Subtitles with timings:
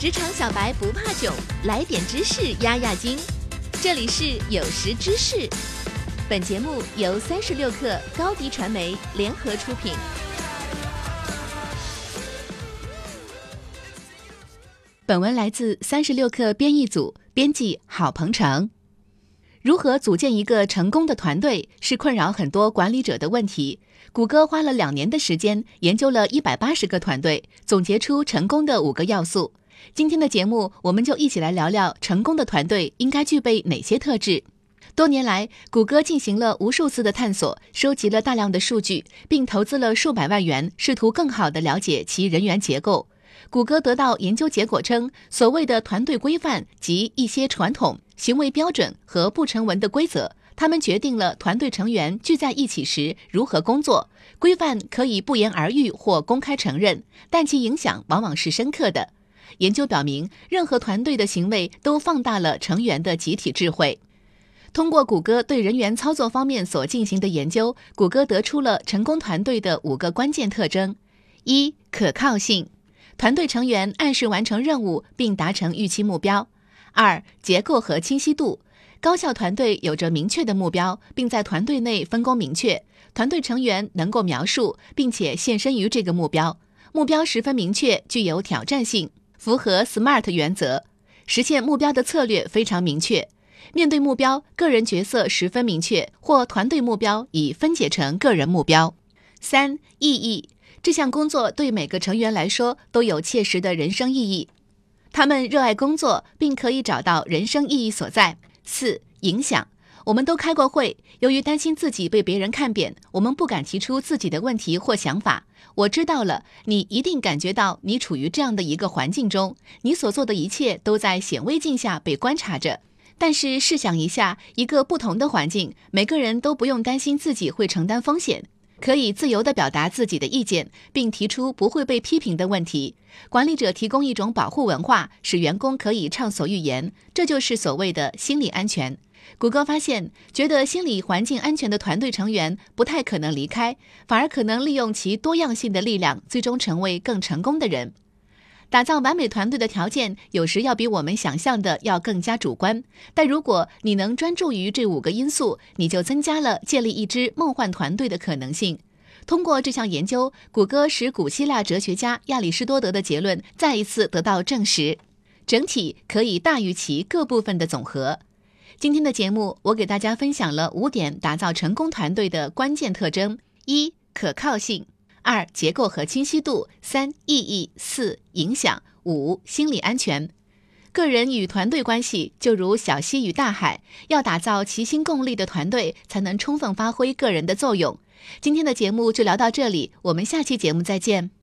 [0.00, 3.18] 职场小白不怕囧，来点知识压压惊。
[3.82, 5.50] 这里是有识知识，
[6.28, 9.92] 本节目由三十六克高低传媒联合出品。
[15.04, 18.70] 本文来自三十六克编译组，编辑郝鹏程。
[19.62, 23.80] 如何组建一个成功的团队，是困扰很多管理者的问题。
[24.12, 29.52] 谷歌花了两年的时间，研究了一百八十个团队，总结出成功的五个要素。
[29.94, 34.44] 今天的节目，我们就一起来聊聊成功的团队应该具备哪些特质。
[34.94, 43.06] 多年来，谷歌进行了无数次的探索，收集了大量的数据，并投资了数百万元，试图更好地了解其人员结构。
[43.50, 54.10] 谷歌得到研究结果称，所谓的团队规范及一些传统行为标准和不成文的规则，他们决定了团队成员聚在一起时如何工作。
[54.40, 59.10] 规范可以不言而喻或公开承认，但其影响往往是深刻的。
[59.58, 63.98] 研究表明，任何团队的行为都放大了成员的集体智慧。
[64.74, 70.94] 通过谷歌对人员操作方面所进行的研究，谷歌得出了成功团队的五个关键特征：
[71.44, 72.68] 一、可靠性，
[73.16, 76.46] 团队成员按时完成任务并达成预期目标；
[76.92, 78.60] 二、结构和清晰度，
[79.00, 86.58] 高效团队有着明确的目标，并在团队内分工明确，团队成员能够描述并且献身于这个目标，
[86.92, 89.10] 目标十分明确，具有挑战性。
[89.38, 90.84] 符合 SMART 原则，
[91.26, 93.28] 实现目标的策略非常明确。
[93.72, 98.94] 面对目标，个人角色十分明确，或团队目标已分解成个人目标。
[99.40, 100.48] 三、意义，
[100.82, 104.48] 这项工作对每个成员来说都有切实的人生意义，
[105.12, 108.36] 他们热爱工作，并可以找到人生意义所在。
[108.64, 109.68] 四、影响。
[110.04, 115.44] 我们都开过会，由于担心自己被别人看扁，我们不敢提出自己的问题或想法。
[115.74, 122.80] 我知道了，你一定感觉到你处于这样的一个环境中，你所做的一切都在显微镜下被观察着。
[123.16, 128.44] 但是试想一下，一个不同的环境，每个人都不用担心自己会承担风险，
[128.80, 132.94] 可以自由地表达自己的意见，并提出不会被批评的问题。
[133.28, 138.96] 管理者提供一种保护文化，使员工可以畅所欲言，这就是所谓的心理安全。
[139.38, 147.92] 谷歌发现，觉得心理环境安全的团队成员不太可能离开，反而可能利用其多样性的力量，最终成为更成功的人。
[148.70, 152.84] 打造完美团队的条件，有时要比我们想象的要更加主观。
[153.14, 158.78] 但如果你能专注于这五个因素，你就增加了建立一支梦幻团队的可能性。
[159.26, 164.98] 通过这项研究，谷歌使古希腊哲学家亚里士多德的结论再一次得到证实：
[165.46, 168.18] 整体可以大于其各部分的总和。
[168.76, 174.84] 今天的节目，我给大家分享了五点打造成功团队的关键特征：一、可靠性；
[175.22, 180.28] 二、结构和清晰度；三、意义；四、影响；五、心理安全。
[180.92, 187.98] 个人与团队关系就如小溪与大海，要打造齐心共力的团队，才能充分发挥个人的作用。
[188.40, 191.30] 今天的节目就聊到这里，我们下期节目再见。